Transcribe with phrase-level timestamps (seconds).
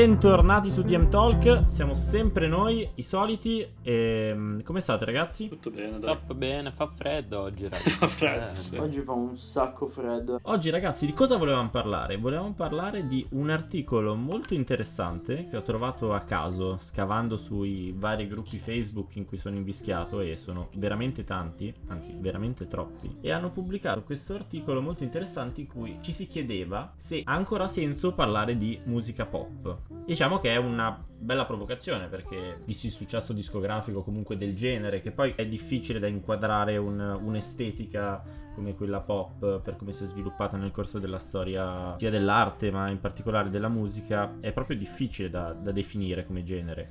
[0.00, 3.68] Bentornati su DM Talk, siamo sempre noi, i soliti.
[3.82, 4.62] E...
[4.64, 5.50] Come state ragazzi?
[5.50, 6.00] Tutto bene, dai.
[6.00, 7.90] Troppo bene, fa freddo oggi, ragazzi.
[7.90, 8.76] Fa freddo, Eh, sì.
[8.78, 10.38] Oggi fa un sacco freddo.
[10.44, 12.16] Oggi ragazzi di cosa volevamo parlare?
[12.16, 18.26] Volevamo parlare di un articolo molto interessante che ho trovato a caso scavando sui vari
[18.26, 23.50] gruppi Facebook in cui sono invischiato e sono veramente tanti, anzi veramente troppi, e hanno
[23.50, 28.56] pubblicato questo articolo molto interessante in cui ci si chiedeva se ha ancora senso parlare
[28.56, 29.89] di musica pop.
[29.92, 35.10] Diciamo che è una bella provocazione perché visto il successo discografico comunque del genere che
[35.10, 38.22] poi è difficile da inquadrare un- un'estetica
[38.54, 42.88] come quella pop per come si è sviluppata nel corso della storia sia dell'arte ma
[42.88, 46.90] in particolare della musica è proprio difficile da, da definire come genere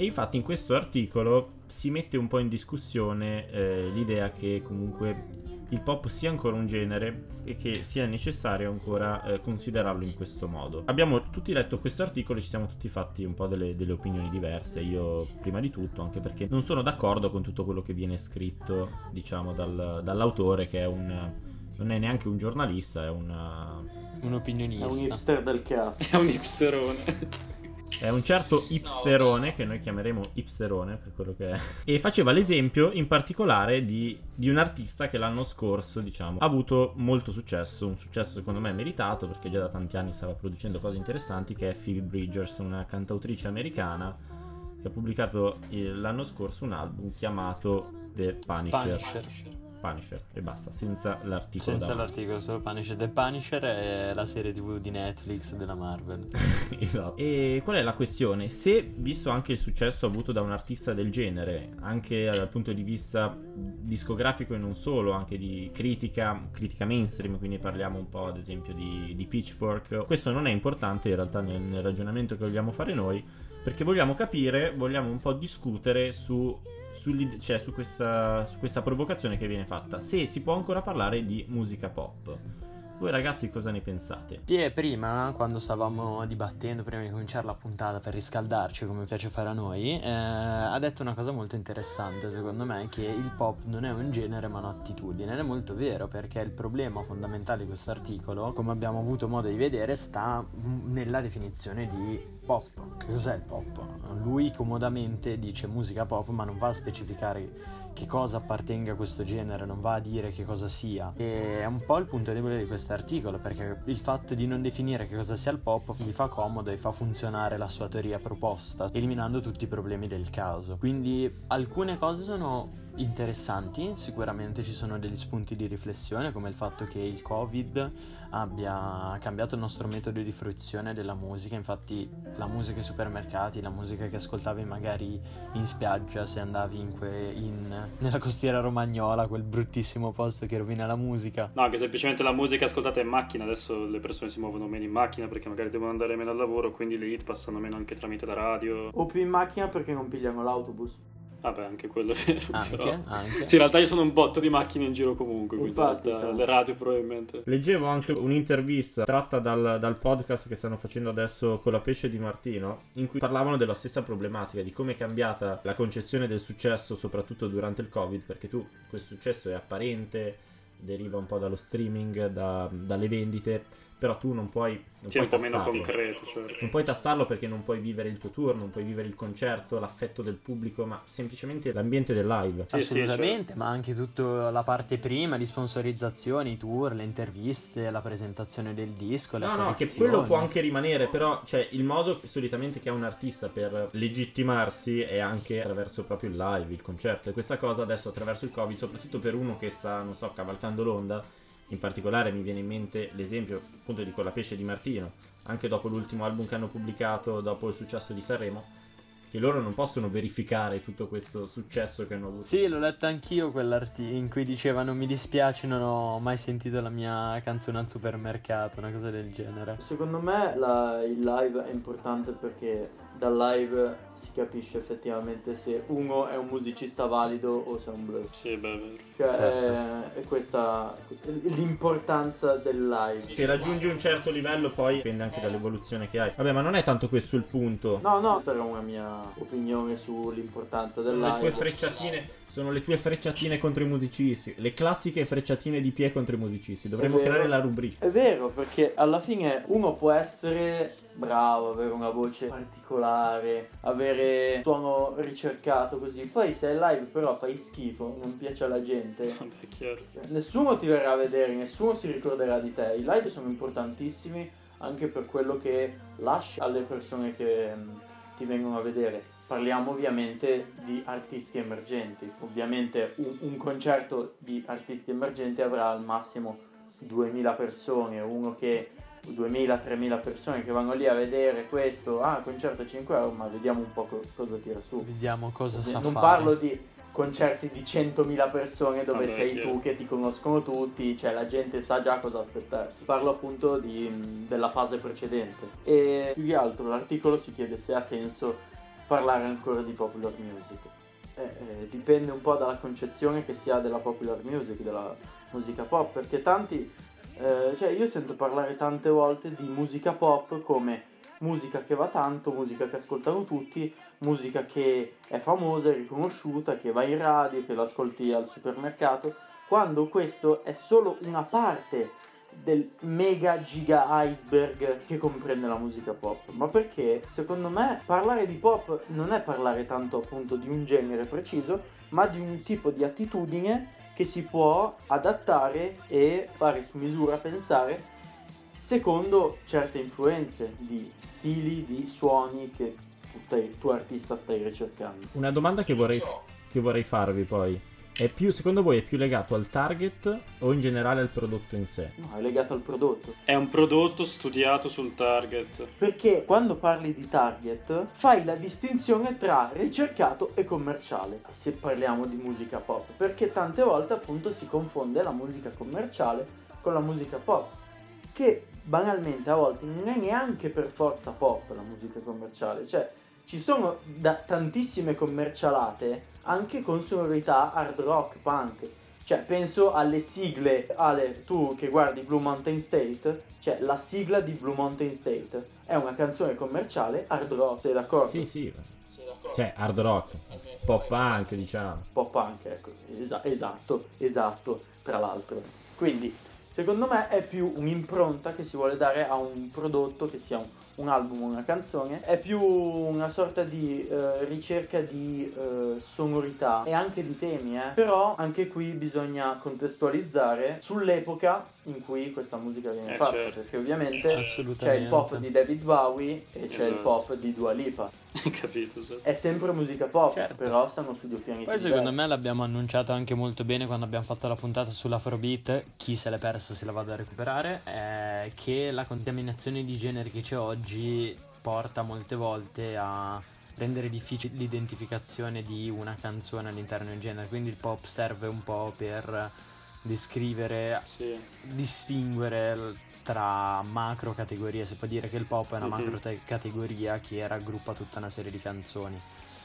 [0.00, 5.26] e infatti in questo articolo si mette un po' in discussione eh, l'idea che comunque
[5.68, 10.48] il pop sia ancora un genere e che sia necessario ancora eh, considerarlo in questo
[10.48, 10.84] modo.
[10.86, 14.30] Abbiamo tutti letto questo articolo e ci siamo tutti fatti un po' delle, delle opinioni
[14.30, 18.16] diverse, io prima di tutto, anche perché non sono d'accordo con tutto quello che viene
[18.16, 21.30] scritto, diciamo, dal- dall'autore che è un...
[21.76, 23.28] non è neanche un giornalista, è un...
[23.28, 25.04] Un È un opinionista.
[25.04, 26.04] hipster del cazzo.
[26.10, 27.49] È un hipsterone.
[27.98, 31.60] È un certo hipsterone, che noi chiameremo hipsterone per quello che è.
[31.84, 36.92] E faceva l'esempio in particolare di, di un artista che l'anno scorso, diciamo, ha avuto
[36.96, 37.86] molto successo.
[37.86, 41.70] Un successo secondo me meritato, perché già da tanti anni stava producendo cose interessanti, che
[41.70, 44.16] è Phoebe Bridgers, una cantautrice americana
[44.80, 48.96] che ha pubblicato eh, l'anno scorso un album chiamato The Punisher.
[48.96, 49.68] Punisher.
[49.80, 52.96] Punisher, e basta, senza l'articolo Senza l'articolo, solo Punisher.
[52.96, 56.28] The Punisher è la serie tv di Netflix della Marvel.
[56.78, 57.16] esatto.
[57.16, 58.48] E qual è la questione?
[58.48, 62.82] Se, visto anche il successo avuto da un artista del genere, anche dal punto di
[62.82, 68.36] vista discografico e non solo, anche di critica, critica mainstream, quindi parliamo un po' ad
[68.36, 72.70] esempio di, di Pitchfork, questo non è importante in realtà nel, nel ragionamento che vogliamo
[72.70, 73.24] fare noi,
[73.62, 76.58] perché vogliamo capire, vogliamo un po' discutere su,
[76.90, 81.24] sull'ide- cioè, su, questa, su questa provocazione che viene fatta, se si può ancora parlare
[81.24, 82.38] di musica pop.
[83.00, 84.42] Voi ragazzi cosa ne pensate?
[84.44, 89.48] Sì, prima, quando stavamo dibattendo, prima di cominciare la puntata per riscaldarci, come piace fare
[89.48, 93.86] a noi, eh, ha detto una cosa molto interessante, secondo me, che il pop non
[93.86, 95.32] è un genere ma un'attitudine.
[95.32, 99.48] Ed è molto vero, perché il problema fondamentale di questo articolo, come abbiamo avuto modo
[99.48, 100.46] di vedere, sta
[100.84, 102.98] nella definizione di pop.
[102.98, 103.82] Che cos'è il pop?
[104.22, 109.24] Lui comodamente dice musica pop, ma non va a specificare che cosa appartenga a questo
[109.24, 111.12] genere, non va a dire che cosa sia.
[111.16, 114.62] E è un po' il punto debole di questo articolo, perché il fatto di non
[114.62, 118.18] definire che cosa sia il pop gli fa comodo e fa funzionare la sua teoria
[118.18, 120.78] proposta, eliminando tutti i problemi del caso.
[120.78, 126.84] Quindi alcune cose sono interessanti, sicuramente ci sono degli spunti di riflessione, come il fatto
[126.84, 127.92] che il Covid
[128.30, 133.70] abbia cambiato il nostro metodo di fruizione della musica, infatti la musica ai supermercati, la
[133.70, 135.20] musica che ascoltavi magari
[135.54, 140.86] in spiaggia se andavi in que- in- nella costiera romagnola, quel bruttissimo posto che rovina
[140.86, 141.50] la musica.
[141.54, 144.90] No, che semplicemente la musica ascoltata in macchina, adesso le persone si muovono meno in
[144.90, 148.26] macchina perché magari devono andare meno al lavoro, quindi le hit passano meno anche tramite
[148.26, 148.90] la radio.
[148.92, 150.98] O più in macchina perché non pigliano l'autobus.
[151.40, 152.40] Vabbè, anche quello è vero.
[152.50, 152.98] Anche, però.
[153.06, 153.46] anche.
[153.46, 156.08] Sì, in realtà ci sono un botto di macchine in giro comunque, quindi in Infatti,
[156.08, 156.36] realtà cioè.
[156.36, 157.42] le radio probabilmente.
[157.44, 162.18] Leggevo anche un'intervista tratta dal, dal podcast che stanno facendo adesso con la pesce di
[162.18, 166.94] Martino, in cui parlavano della stessa problematica, di come è cambiata la concezione del successo,
[166.94, 170.36] soprattutto durante il Covid, perché tu questo successo è apparente,
[170.78, 173.64] deriva un po' dallo streaming, da- dalle vendite,
[174.00, 175.82] però tu non puoi, non Sì, puoi un po' meno tassarlo.
[175.82, 176.56] concreto, certo.
[176.58, 179.78] Non puoi tassarlo perché non puoi vivere il tuo tour, non puoi vivere il concerto,
[179.78, 182.64] l'affetto del pubblico, ma semplicemente l'ambiente del live.
[182.66, 187.90] Sì, sì, Assolutamente, ma anche tutta la parte prima di sponsorizzazioni, i tour, le interviste,
[187.90, 191.84] la presentazione del disco, le No, no, che quello può anche rimanere, però cioè, il
[191.84, 196.80] modo solitamente che ha un artista per legittimarsi è anche attraverso proprio il live, il
[196.82, 197.28] concerto.
[197.28, 200.82] E questa cosa adesso attraverso il Covid, soprattutto per uno che sta, non so, cavalcando
[200.82, 201.22] l'onda,
[201.70, 205.10] in particolare mi viene in mente l'esempio appunto di quella pesce di Martino,
[205.44, 208.78] anche dopo l'ultimo album che hanno pubblicato, dopo il successo di Sanremo,
[209.30, 212.42] che loro non possono verificare tutto questo successo che hanno avuto.
[212.42, 216.80] Sì, l'ho letto anch'io quell'articolo in cui diceva non mi dispiace, non ho mai sentito
[216.80, 219.76] la mia canzone al supermercato, una cosa del genere.
[219.78, 222.90] Secondo me la- il live è importante perché
[223.20, 228.06] dal live si capisce effettivamente se uno è un musicista valido o se è un
[228.06, 228.26] blues.
[228.30, 228.96] Sì, beh.
[229.16, 230.16] Cioè, Certo.
[230.16, 230.96] è, è questa
[231.54, 233.28] l'importanza del live.
[233.28, 236.32] Se raggiungi un certo livello poi dipende anche dall'evoluzione che hai.
[236.34, 237.98] Vabbè, ma non è tanto questo il punto.
[238.02, 241.58] No, no, questa era una mia opinione sull'importanza del Sono le tue live.
[241.58, 246.38] frecciatine, sono le tue frecciatine contro i musicisti, le classiche frecciatine di Pie contro i
[246.38, 246.88] musicisti.
[246.88, 248.06] Dovremmo creare la rubrica.
[248.06, 255.14] È vero, perché alla fine uno può essere bravo, avere una voce particolare, avere suono
[255.18, 256.22] ricercato così.
[256.22, 259.26] Poi se è live però fai schifo, non piace alla gente.
[259.38, 260.00] Vabbè, chiaro.
[260.12, 262.94] Cioè, nessuno ti verrà a vedere, nessuno si ricorderà di te.
[262.96, 267.96] I live sono importantissimi anche per quello che lasci alle persone che mm,
[268.38, 269.22] ti vengono a vedere.
[269.46, 272.32] Parliamo ovviamente di artisti emergenti.
[272.40, 278.90] Ovviamente un, un concerto di artisti emergenti avrà al massimo 2000 persone, uno che
[279.28, 283.92] 2000-3000 persone che vanno lì a vedere questo, ah, concerto 5 euro, ma vediamo un
[283.92, 285.04] po' co- cosa tira su.
[285.04, 286.26] Vediamo cosa sa non fare.
[286.26, 286.78] parlo di
[287.12, 289.70] concerti di 100.000 persone dove Vabbè, sei chiaro.
[289.70, 293.04] tu che ti conoscono tutti, cioè la gente sa già cosa aspettarsi.
[293.04, 295.66] Parlo appunto di- della fase precedente.
[295.84, 298.56] E più che altro l'articolo si chiede se ha senso
[299.06, 300.78] parlare ancora di popular music.
[301.34, 305.14] Eh, eh, dipende un po' dalla concezione che si ha della popular music, della
[305.50, 306.92] musica pop, perché tanti,
[307.40, 311.04] eh, cioè io sento parlare tante volte di musica pop come
[311.40, 316.92] musica che va tanto, musica che ascoltano tutti, musica che è famosa, è riconosciuta, che
[316.92, 319.34] va in radio, che l'ascolti al supermercato,
[319.66, 322.10] quando questo è solo una parte
[322.52, 326.50] del mega giga iceberg che comprende la musica pop.
[326.50, 331.24] Ma perché secondo me parlare di pop non è parlare tanto appunto di un genere
[331.24, 337.38] preciso, ma di un tipo di attitudine che si può adattare e fare su misura,
[337.38, 338.02] pensare
[338.76, 342.94] secondo certe influenze di stili, di suoni che
[343.32, 345.26] tu, stai- tu artista stai ricercando.
[345.32, 346.22] Una domanda che vorrei,
[346.70, 347.80] che vorrei farvi poi.
[348.12, 351.86] È più, secondo voi è più legato al target o in generale al prodotto in
[351.86, 352.10] sé?
[352.16, 353.34] No, è legato al prodotto.
[353.44, 355.86] È un prodotto studiato sul target.
[355.96, 362.36] Perché quando parli di target fai la distinzione tra ricercato e commerciale, se parliamo di
[362.36, 366.46] musica pop, perché tante volte appunto si confonde la musica commerciale
[366.82, 367.72] con la musica pop,
[368.34, 373.10] che banalmente a volte non è neanche per forza pop la musica commerciale, cioè
[373.46, 378.88] ci sono da tantissime commercialate anche con sonorità hard rock, punk.
[379.24, 384.52] Cioè, penso alle sigle, Ale, tu che guardi Blue Mountain State, cioè la sigla di
[384.52, 388.28] Blue Mountain State è una canzone commerciale hard rock, sei d'accordo?
[388.30, 388.72] Sì, sì.
[389.54, 390.34] Cioè, hard rock,
[390.84, 392.02] pop punk, diciamo.
[392.12, 392.90] Pop punk, ecco,
[393.20, 395.62] esa- esatto, esatto, tra l'altro.
[395.96, 396.34] Quindi,
[396.72, 400.66] secondo me è più un'impronta che si vuole dare a un prodotto, che sia un,
[400.96, 406.82] un album o una canzone, è più una sorta di eh, ricerca di eh, sonorità
[406.84, 407.92] e anche di temi, eh.
[407.94, 413.60] Però anche qui bisogna contestualizzare sull'epoca in cui questa musica viene Eh, fatta, certo.
[413.60, 414.40] perché ovviamente
[414.78, 417.02] c'è il pop di David Bowie e c'è il Esatto.
[417.02, 418.10] pop di Dua Lipa.
[418.60, 419.02] Capito?
[419.02, 419.16] sì.
[419.22, 420.54] È sempre musica pop, Certo.
[420.54, 421.86] però stanno su due piani Poi diversi.
[421.88, 426.30] secondo me l'abbiamo annunciato anche molto bene quando abbiamo fatto la puntata sull'Afrobeat, chi se
[426.30, 430.56] l'è persa se la vada a recuperare, è che la contaminazione di generi che c'è
[430.58, 430.79] oggi
[431.60, 433.40] porta molte volte a
[433.76, 438.62] rendere difficile l'identificazione di una canzone all'interno di un genere, quindi il pop serve un
[438.62, 439.50] po' per
[440.02, 441.38] descrivere, Sì.
[441.62, 445.90] distinguere tra macro categorie, si può dire che il pop è una Mhm.
[445.90, 449.20] macro te- categoria che raggruppa tutta una serie di canzoni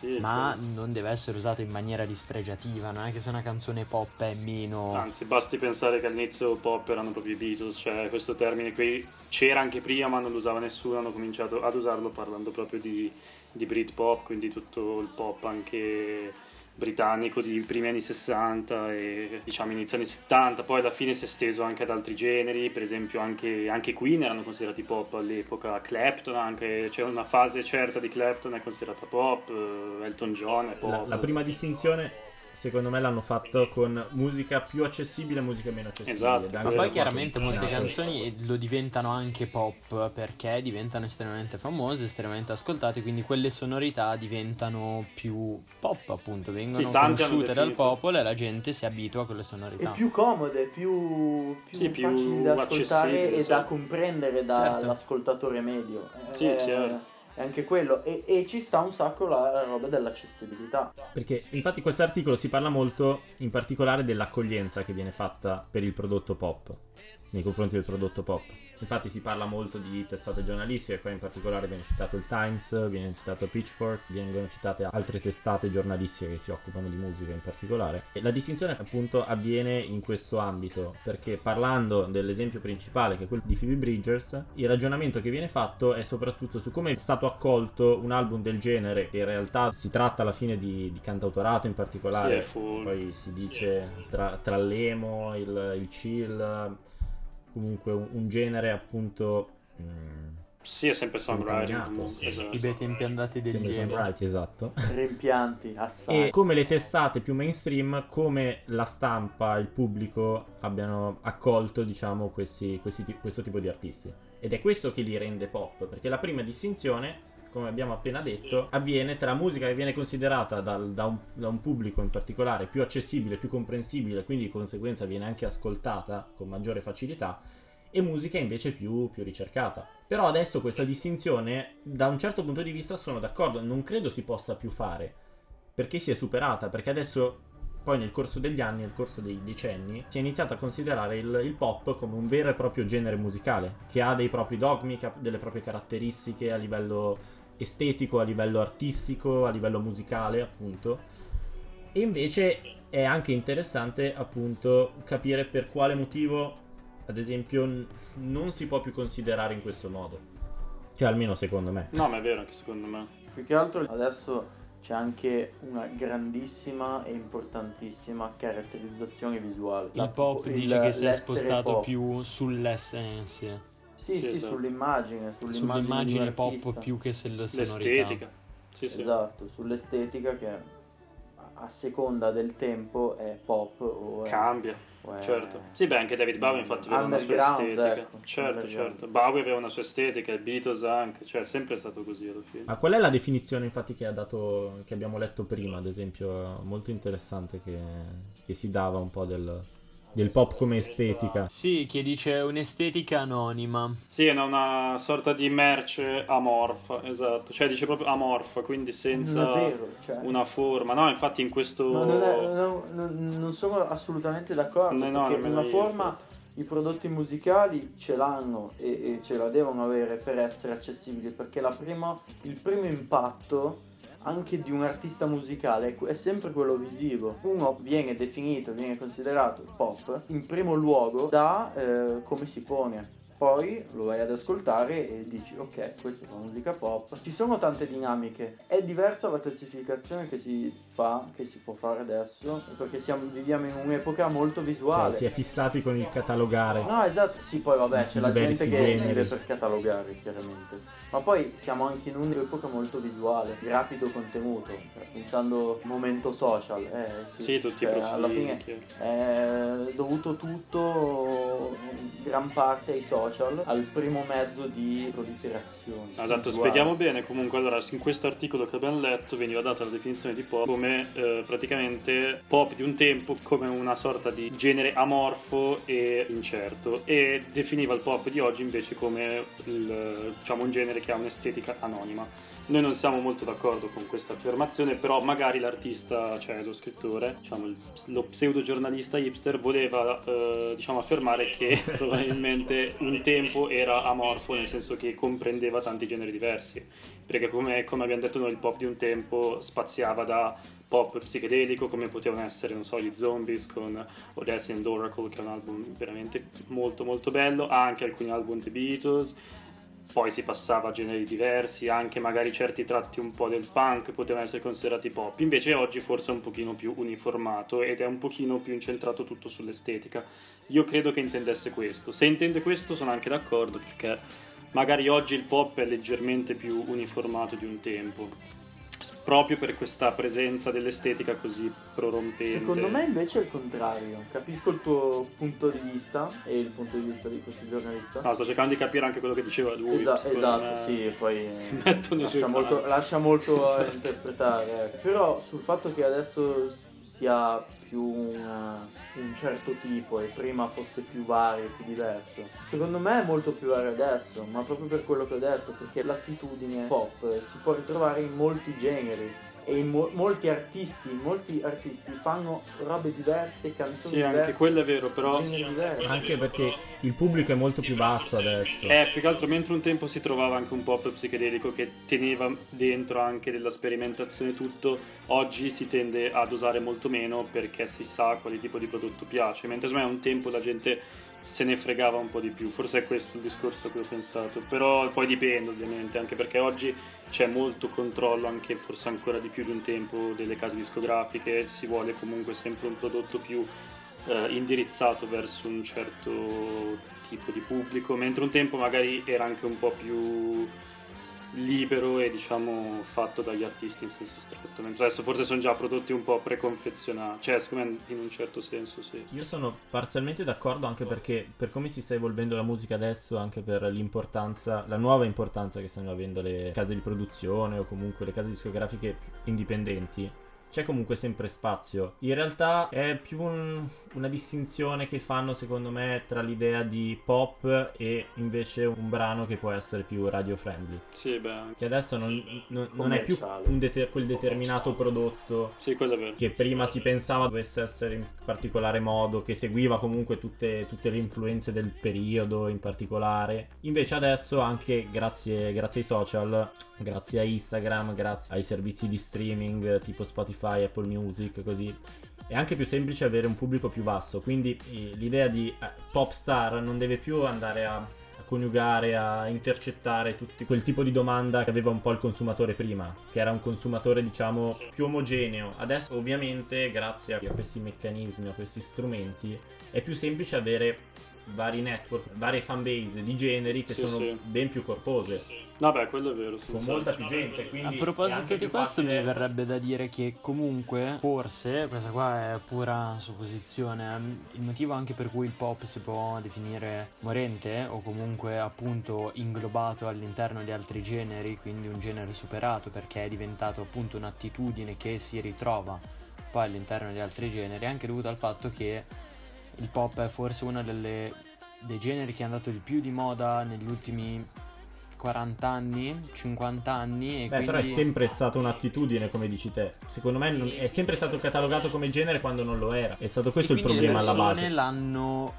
[0.06, 0.74] Sì, ma sì.
[0.74, 4.36] non deve essere usato in maniera dispregiativa, non è che se una canzone pop è
[4.36, 4.94] meno...
[4.94, 9.60] Anzi, basti pensare che all'inizio pop erano proprio i Beatles, cioè questo termine qui c'era
[9.60, 13.12] anche prima ma non lo usava nessuno, hanno cominciato ad usarlo parlando proprio di,
[13.52, 16.34] di Britpop, quindi tutto il pop anche
[16.76, 21.28] britannico di primi anni 60 e diciamo inizio anni 70, poi alla fine si è
[21.28, 26.36] esteso anche ad altri generi, per esempio anche, anche Queen erano considerati pop all'epoca, Clapton
[26.36, 30.92] anche, c'è una fase certa di Clapton è considerata pop, eh, Elton John è pop.
[30.92, 32.12] La, la prima distinzione,
[32.56, 36.48] secondo me, l'hanno fatto con musica più accessibile e musica meno accessibile.
[36.48, 36.64] Esatto.
[36.64, 43.02] Ma poi chiaramente molte canzoni lo diventano anche pop perché diventano estremamente famose, estremamente ascoltate,
[43.02, 48.74] quindi quelle sonorità diventano più pop appunto, vengono Sì, conosciute dal popolo e la gente
[48.74, 49.92] si abitua a quelle e sonorità.
[49.92, 53.50] più comode, più, più Sì, più facili da ascoltare e sì.
[53.50, 54.80] da comprendere Certo.
[54.80, 56.10] dall'ascoltatore medio.
[56.32, 57.14] Sì, è, chiaro.
[57.36, 58.04] È anche quello.
[58.04, 60.92] E, e ci sta un sacco la, la roba dell'accessibilità.
[61.14, 65.94] Perché infatti questo articolo si parla molto in particolare dell'accoglienza che viene fatta per il
[65.94, 66.74] prodotto pop,
[67.32, 68.42] nei confronti del prodotto pop.
[68.86, 73.16] Infatti si parla molto di testate giornalistiche, qua in particolare viene citato il Times, viene
[73.16, 78.04] citato Pitchfork, vengono citate altre testate giornalistiche che si occupano di musica in particolare.
[78.12, 83.42] E la distinzione appunto avviene in questo ambito, perché parlando dell'esempio principale che è quello
[83.44, 88.00] di Phoebe Bridgers, il ragionamento che viene fatto è soprattutto su come è stato accolto
[88.00, 91.74] un album del genere, che in realtà si tratta alla fine di, di cantautorato in
[91.74, 96.78] particolare, Sì, poi si dice tra, tra l'emo, il, il chill,
[97.56, 99.50] comunque un, un genere appunto
[99.82, 100.28] mm,
[100.62, 102.26] Sì, è sempre songwriting sì.
[102.26, 102.56] esatto.
[102.56, 103.96] I bei tempi andati lieve.
[103.96, 104.74] Right, esatto.
[104.94, 106.28] Rimpianti assai.
[106.28, 112.80] E come le testate più mainstream, come la stampa, il pubblico abbiano accolto, diciamo, questi-
[112.82, 114.12] questi ti- questo tipo di artisti.
[114.40, 118.68] Ed è questo che li rende pop, perché la prima distinzione, come abbiamo appena detto,
[118.72, 122.82] avviene tra musica che viene considerata dal- da, un, da un pubblico in particolare più
[122.82, 127.42] accessibile, più comprensibile, quindi di conseguenza viene anche ascoltata con maggiore facilità,
[127.90, 129.88] e musica invece più, più ricercata.
[130.06, 134.24] Però adesso questa distinzione, da un certo punto di vista, sono d'accordo, non credo si
[134.24, 135.14] possa più fare
[135.74, 137.40] perché si è superata, perché adesso
[137.86, 141.40] poi nel corso degli anni, nel corso dei decenni, si è iniziato a considerare il,
[141.44, 145.06] il pop come un vero e proprio genere musicale, che ha dei propri dogmi, che
[145.06, 147.18] ha delle proprie caratteristiche a livello
[147.58, 151.00] estetico, a livello artistico, a livello musicale, appunto.
[151.92, 152.60] E invece
[152.90, 156.58] è anche interessante, appunto, capire per quale motivo,
[157.06, 160.34] ad esempio, n- non si può più considerare in questo modo.
[160.96, 161.90] Cioè, almeno secondo me.
[161.92, 163.06] No, ma è vero anche secondo me.
[163.34, 169.90] Più che altro adesso c'è anche una grandissima e importantissima caratterizzazione visuale.
[169.94, 171.84] Il pop dice che si è spostato pop.
[171.84, 173.60] più sull'essenza,
[174.06, 174.54] Sì, Sì, esatto.
[174.54, 177.80] sull'immagine, sull'immagine, sull'immagine pop più che sulla sonorità.
[177.82, 178.30] L'estetica.
[178.72, 179.02] Sì, sì.
[179.02, 180.48] Esatto, sull'estetica che
[181.56, 185.60] a- seconda del tempo è pop o è, Cambia, o è- certo.
[185.72, 187.94] Sì, beh, anche David Bowie infatti aveva una sua estetica.
[187.96, 189.08] ecco, certo, certo.
[189.08, 192.64] Bowie aveva una sua estetica, i Beatles anche, cioè è sempre stato così alla fine.
[192.66, 196.60] Ma qual è la definizione infatti che ha dato, che abbiamo letto prima, ad esempio,
[196.64, 197.76] molto interessante che,
[198.46, 199.60] che si dava un po' del,
[200.16, 201.48] del pop come estetica?
[201.50, 203.94] Sì, che dice un'estetica anonima.
[204.08, 207.52] Sì, è una, sorta di merce amorfa, esatto.
[207.52, 210.20] Cioè dice proprio amorfa, quindi senza vero, cioè.
[210.22, 210.94] una forma.
[210.94, 211.92] No, infatti in questo...
[211.92, 216.62] No, non, è- no, no, non sono assolutamente d'accordo No, perché una io, forma infatti.
[216.62, 221.60] i prodotti musicali ce l'hanno e, e ce la devono avere per essere accessibili perché
[221.60, 223.80] la prima- il primo impatto
[224.26, 227.38] anche di un artista musicale è, sempre quello visivo.
[227.42, 233.24] Uno viene definito viene considerato pop in primo luogo da eh, come si pone.
[233.38, 237.20] Poi lo vai ad ascoltare e dici ok questa è la musica pop.
[237.22, 238.58] Ci sono tante dinamiche.
[238.68, 243.68] È diversa la classificazione che si fa che si può fare adesso perché siamo, viviamo
[243.68, 246.82] in un'epoca molto visuale Cioè, si è fissati con il catalogare.
[246.84, 249.08] No, esatto, sì, poi vabbè, c'è la gente che generi.
[249.08, 251.04] vive per catalogare, chiaramente.
[251.12, 256.82] Ma poi siamo anche in un'epoca molto visuale, di rapido contenuto, cioè, pensando momento social,
[256.84, 258.14] eh sì, Sì, tutti i cioè, profili.
[258.14, 258.64] alla fine
[259.00, 266.12] è dovuto tutto, in gran parte ai social, al primo mezzo di proliferazione.
[266.16, 266.52] Esatto, visuale.
[266.52, 267.26] spieghiamo bene.
[267.26, 270.85] Comunque, allora, in questo articolo che abbiamo letto veniva data la definizione di pop come
[270.86, 277.46] eh, praticamente pop di un tempo come una sorta di genere amorfo e incerto e
[277.52, 282.54] definiva il pop di oggi invece come il, diciamo, un genere che ha un'estetica anonima.
[282.68, 287.72] Noi non siamo molto d'accordo con questa affermazione, però magari l'artista, cioè lo scrittore, diciamo
[288.06, 294.66] lo pseudo giornalista hipster voleva eh, diciamo affermare che probabilmente un tempo era amorfo, nel
[294.66, 296.84] senso che comprendeva tanti generi diversi.
[297.26, 300.56] Perché come, come abbiamo detto noi, il pop di un tempo spaziava da
[300.88, 304.06] pop psichedelico come potevano essere, so, gli Zombies con
[304.36, 308.72] Odyssey and Oracle, che è un album veramente molto molto bello, anche alcuni album dei
[308.72, 309.36] Beatles,
[310.14, 314.46] poi si passava a generi diversi, anche magari certi tratti un po' del punk potevano
[314.46, 315.40] essere considerati pop.
[315.40, 319.50] Invece oggi forse è un pochino più uniformato ed è un pochino più incentrato tutto
[319.50, 320.24] sull'estetica.
[320.68, 322.12] Io credo che intendesse questo.
[322.12, 324.20] Se intende questo sono anche d'accordo perché
[324.76, 328.30] magari oggi il pop è leggermente più uniformato di un tempo.
[329.24, 332.60] Proprio per questa presenza dell'estetica così prorompente.
[332.60, 334.24] Secondo me invece è il contrario.
[334.32, 338.22] Capisco il tuo punto di vista e il punto di vista di questo giornalista.
[338.22, 340.02] No, sto cercando di capire anche quello che diceva lui.
[340.02, 341.48] Esa- esatto, me- sì, e poi
[342.22, 343.96] lascia molto, lascia molto a Esatto.
[343.96, 344.86] interpretare.
[344.86, 344.98] ecco.
[345.02, 346.72] Però sul fatto che adesso
[347.16, 352.42] si ha più una- un certo tipo e prima fosse più vario, più diverso.
[352.70, 356.04] Secondo me è molto più vario adesso, ma proprio per quello che ho detto, perché
[356.04, 359.34] l'attitudine pop si può ritrovare in molti generi.
[359.68, 364.86] E mo- molti artisti, molti artisti fanno robe diverse, canzoni Sì, diverse, anche quello è
[364.86, 365.42] vero, però.
[366.08, 368.88] Anche perché il pubblico è molto più basso adesso.
[368.88, 372.56] Eh, più che altro mentre un tempo si trovava anche un pop psichedelico che teneva
[372.70, 378.38] dentro anche della sperimentazione tutto, oggi si tende ad usare molto meno perché si sa
[378.40, 382.18] quale tipo di prodotto piace, mentre secondo me un tempo la gente se ne fregava
[382.18, 385.28] un po' di più, forse è questo il discorso a cui ho pensato, però poi
[385.28, 386.94] dipende ovviamente, anche perché oggi
[387.30, 391.86] c'è molto controllo, anche forse ancora di più di un tempo, delle case discografiche, si
[391.86, 393.66] vuole comunque sempre un prodotto più
[394.28, 399.78] eh, indirizzato verso un certo tipo di pubblico, mentre un tempo magari era anche un
[399.78, 400.68] po' più
[401.56, 406.14] libero e diciamo fatto dagli artisti in senso stretto, mentre adesso forse sono già prodotti
[406.14, 409.24] un po' preconfezionati, cioè secondo me in un certo senso sì.
[409.32, 413.62] Io sono parzialmente d'accordo anche perché per come si sta evolvendo la musica adesso, anche
[413.62, 418.34] per l'importanza, la nuova importanza che stanno avendo le case di produzione o comunque le
[418.34, 420.30] case discografiche indipendenti,
[420.76, 422.16] c'è comunque sempre spazio.
[422.20, 427.94] In realtà è più un, una distinzione che fanno secondo me tra l'idea di pop
[427.96, 431.00] e invece un brano che può essere più radio friendly.
[431.12, 431.76] Sì, beh.
[431.78, 435.96] Che adesso non, non, non è più deter- quel determinato prodotto sì,
[436.36, 441.16] che prima si pensava dovesse essere in particolare modo, che seguiva comunque tutte, tutte le
[441.18, 443.70] influenze del periodo in particolare.
[443.82, 450.02] Invece adesso anche grazie, grazie ai social grazie a Instagram, grazie ai servizi di streaming
[450.02, 451.96] tipo Spotify, Apple Music, così.
[452.48, 456.32] È anche più semplice avere un pubblico più basso, quindi eh, l'idea di eh, pop
[456.32, 458.08] star non deve più andare a
[458.46, 463.14] coniugare, a intercettare tutti quel tipo di domanda che aveva un po' il consumatore prima,
[463.32, 465.74] che era un consumatore diciamo più omogeneo.
[465.78, 469.58] Adesso ovviamente grazie a questi meccanismi, a questi strumenti,
[469.90, 470.98] è più semplice avere
[471.54, 474.38] vari network, varie fanbase di generi che sì, sono sì.
[474.44, 475.64] ben più corpose.
[475.78, 476.58] Vabbè, quello è vero.
[476.72, 477.68] Con molta più gente.
[477.68, 479.20] Quindi a proposito di questo, facile...
[479.20, 485.14] mi verrebbe da dire che comunque, forse, questa qua è pura supposizione, il motivo anche
[485.14, 491.04] per cui il pop si può definire morente o comunque appunto inglobato all'interno di altri
[491.04, 496.00] generi, quindi un genere superato perché è diventato appunto un'attitudine che si ritrova
[496.52, 499.04] poi all'interno di altri generi, è anche dovuto al fatto che
[499.78, 501.34] il pop è forse uno delle,
[501.80, 504.44] dei generi che è andato di più di moda negli ultimi
[505.18, 507.36] 40 anni, 50 anni.
[507.36, 507.66] E Beh, quindi...
[507.66, 509.94] però è sempre stata un'attitudine, come dici te.
[510.06, 513.18] Secondo me è sempre stato catalogato come genere quando non lo era.
[513.18, 514.62] È stato questo il problema alla base.
[514.62, 515.54] Le l'hanno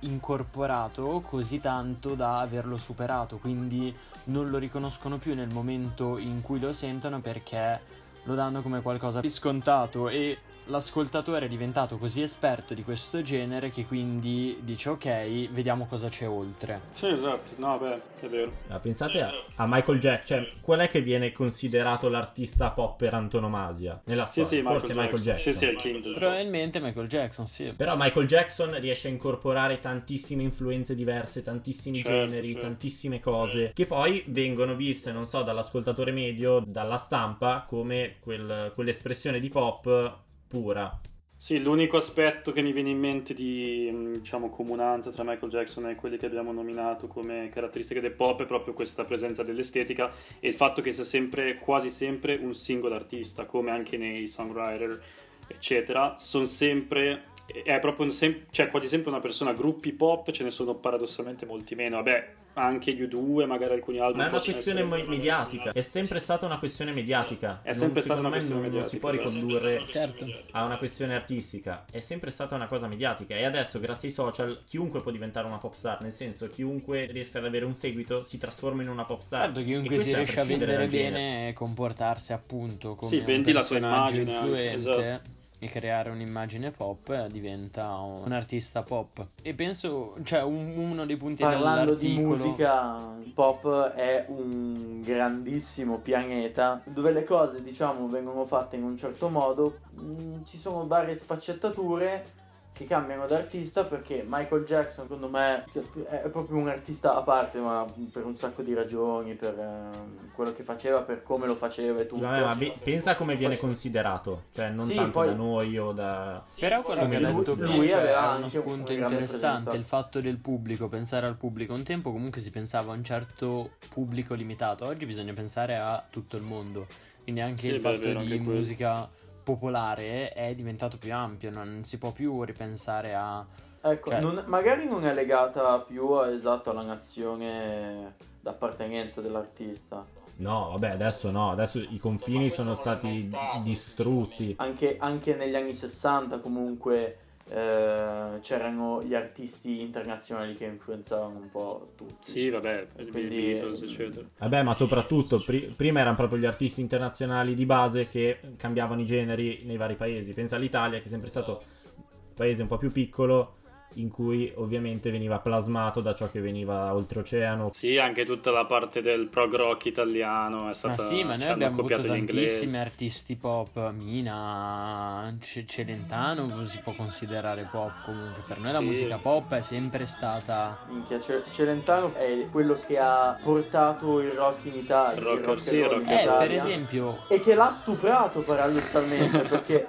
[0.00, 6.60] incorporato così tanto da averlo superato, quindi non lo riconoscono più nel momento in cui
[6.60, 7.80] lo sentono perché
[8.24, 13.70] lo danno come qualcosa di scontato e l'ascoltatore è diventato così esperto di questo genere
[13.70, 16.80] che quindi dice ok, vediamo cosa c'è oltre.
[16.92, 18.52] Sì, esatto, no, beh, è vero.
[18.68, 23.14] Ah, pensate a, a, Michael Jackson, cioè, qual è che viene considerato l'artista pop per
[23.14, 24.00] antonomasia?
[24.04, 25.32] Nella storia, sì, sì, forse Michael Jackson.
[25.34, 25.52] Jackson.
[25.52, 26.14] Sì, sì, è il king.
[26.14, 27.72] Probabilmente Michael Jackson, sì.
[27.76, 32.62] Però Michael Jackson riesce a incorporare tantissime influenze diverse, tantissimi certo, generi, certo.
[32.62, 39.40] tantissime cose, che poi vengono viste, non so, dall'ascoltatore medio, dalla stampa, come quel, quell'espressione
[39.40, 40.22] di pop
[40.54, 41.00] pura.
[41.36, 45.88] Sì, l'unico aspetto che mi viene in mente di mm, diciamo, comunanza tra Michael Jackson
[45.88, 50.48] e quelli che abbiamo nominato come caratteristiche del pop è proprio questa presenza dell'estetica e
[50.48, 55.02] il fatto che sia sempre, quasi sempre, un singolo artista, come anche nei songwriter,
[55.48, 60.50] eccetera, sono sempre è proprio sem- cioè, quasi sempre una persona gruppi pop ce ne
[60.50, 64.80] sono paradossalmente molti meno vabbè anche gli U2 magari alcuni album ma è una questione
[64.80, 65.04] essere...
[65.06, 65.72] mediatica.
[65.72, 67.60] è sempre stata una questione mediatica.
[67.62, 69.30] È sempre non, stata una questione non, mediatica non si può esatto.
[69.30, 70.26] ricondurre certo.
[70.52, 71.84] a una questione artistica.
[71.90, 73.34] È sempre stata una cosa mediatica.
[73.34, 76.00] E adesso grazie ai social chiunque può diventare una pop star.
[76.02, 79.46] Nel senso chiunque riesca ad avere un seguito si trasforma in una pop star.
[79.46, 83.76] Certo chiunque si riesce a vendere bene e comportarsi appunto come sì, vendi la tua
[83.76, 89.26] immagine influente esatto e creare un'immagine pop diventa un artista pop.
[89.42, 95.98] E penso, cioè, un, uno dei punti Parlando di musica, il pop è un grandissimo
[95.98, 101.14] pianeta dove le cose, diciamo, vengono fatte in un certo modo, mm, ci sono varie
[101.14, 102.42] sfaccettature
[102.74, 105.64] che cambiano d'artista perché Michael Jackson secondo me
[106.10, 110.52] è proprio un artista a parte ma per un sacco di ragioni per eh, quello
[110.52, 112.24] che faceva per come lo faceva e tutto.
[112.24, 115.28] Vabbè, ma be- pensa come viene considerato cioè non sì, tanto poi...
[115.28, 119.76] da noi o da però quello che ha detto lui, lui aveva uno spunto interessante
[119.76, 121.74] il fatto del pubblico pensare al pubblico.
[121.74, 126.36] Un tempo comunque si pensava a un certo pubblico limitato oggi bisogna pensare a tutto
[126.36, 126.86] il mondo.
[127.22, 131.98] Quindi anche sì, il fatto di musica quello popolare è diventato più ampio, non si
[131.98, 133.46] può più ripensare a...
[133.80, 134.20] Ecco, cioè...
[134.20, 140.04] non, magari non è legata più esatto alla nazione d'appartenenza dell'artista.
[140.36, 143.30] No, vabbè, adesso no, adesso i confini sono stati
[143.62, 144.54] distrutti.
[144.58, 151.92] Anche, anche negli anni 60 comunque eh, c'erano gli artisti internazionali che influenzavano un po'
[151.96, 152.30] tutti.
[152.30, 154.26] Sì, vabbè, Quindi, Beatles, eccetera.
[154.38, 159.06] Vabbè, ma soprattutto pri- prima erano proprio gli artisti internazionali di base che cambiavano i
[159.06, 160.32] generi nei vari paesi.
[160.32, 161.62] Pensa all'Italia, che è sempre stato
[161.96, 163.56] un paese un po' più piccolo
[163.96, 167.70] in cui ovviamente veniva plasmato da ciò che veniva oltreoceano.
[167.72, 171.48] Sì, anche tutta la parte del prog rock italiano è stata Ma sì, ma noi
[171.48, 178.72] abbiamo avuto tantissimi artisti pop, Mina, C- Celentano si può considerare pop comunque, per noi
[178.72, 178.84] la Sì.
[178.84, 180.78] musica pop è sempre stata...
[180.88, 185.20] Minchia, Ce- Celentano è quello che ha portato il rock in Italia.
[185.20, 188.42] Il rock- il rock sì, roll rock in Eh, per esempio, E che l'ha stuprato
[188.42, 189.88] paradossalmente perché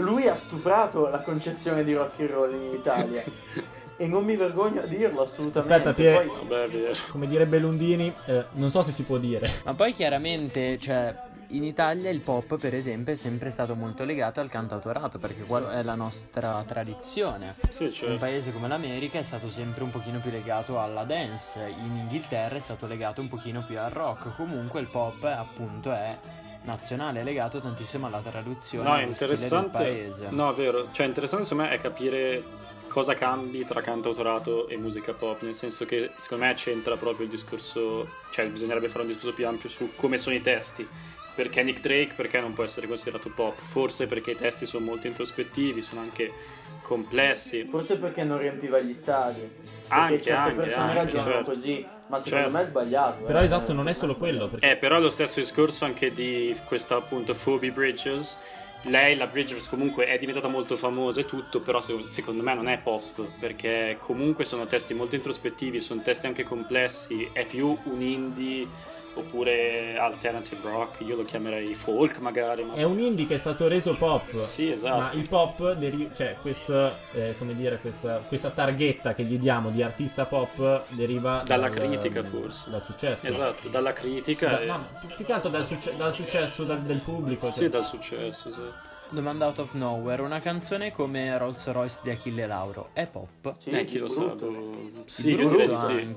[0.00, 3.24] lui ha stuprato la concezione di rock and roll in Italia.
[4.00, 5.88] E non mi vergogno a dirlo assolutamente.
[5.88, 6.92] Aspetta, Pier- Poi- Vabbè.
[7.10, 9.50] Come direbbe Lundini, eh, non so se si può dire.
[9.64, 11.26] ma poi chiaramente, cioè...
[11.52, 15.72] In Italia il pop, per esempio, è sempre stato molto legato al cantautorato, perché quella
[15.78, 17.54] è la nostra tradizione.
[17.70, 21.66] Sì, Un cioè, paese come l'America è stato sempre un pochino più legato alla dance,
[21.66, 26.14] in Inghilterra è stato legato un pochino più al rock, comunque il pop appunto è
[26.70, 29.78] nazionale, è legato tantissimo alla traduzione no, è allo stile del interessante.
[29.78, 30.26] paese.
[30.30, 30.88] No, è vero.
[30.92, 32.42] Cioè, interessante secondo me è capire
[32.88, 37.30] cosa cambi tra cantautorato e musica pop, nel senso che secondo me c'entra proprio il
[37.30, 40.86] discorso, cioè bisognerebbe fare un discorso più ampio su come sono i testi.
[41.34, 43.56] Perché Nick Drake, perché non può essere considerato pop?
[43.56, 46.32] Forse perché i testi sono molto introspettivi, sono anche
[46.82, 47.64] complessi.
[47.64, 49.40] Forse perché non riempiva gli stadi.
[49.40, 51.50] Perché Anche, certe anche, persone anche, ragionano certo.
[51.52, 52.50] così, ma secondo Certo.
[52.50, 53.24] me è sbagliato.
[53.24, 53.44] Però eh.
[53.44, 54.48] esatto, non è solo quello.
[54.48, 58.36] Perché Eh, però è lo stesso discorso anche di questa appunto Phoebe Bridges.
[58.82, 62.68] Lei, la Bridges, comunque è diventata molto famosa e tutto, però se- secondo me non
[62.68, 68.00] è pop, perché comunque sono testi molto introspettivi, sono testi anche complessi, è più un
[68.00, 68.68] indie
[69.18, 72.64] oppure alternative rock, io lo chiamerei folk magari.
[72.64, 72.74] Ma...
[72.74, 74.30] è un indie che è stato reso pop.
[74.32, 75.16] Sì, Ma esatto.
[75.18, 79.82] il pop, deri- cioè questa, eh, come dire, questa, questa targhetta che gli diamo di
[79.82, 82.70] artista pop deriva Dalla dal- critica, forse.
[82.70, 83.26] Dal successo.
[83.26, 84.66] Esatto, dalla critica Da- e...
[84.66, 84.84] no,
[85.16, 87.46] più- che altro dal, succe- dal successo dal- del pubblico.
[87.46, 87.52] cioè.
[87.64, 88.86] Sì, dal successo, esatto.
[89.10, 93.54] Domanda out of nowhere, una canzone come Rolls Royce di Achille Lauro è pop?
[93.58, 94.20] Sì, eh, chi lo sa?
[94.20, 94.74] boh,
[95.06, 96.14] Sì, Brutto di sì.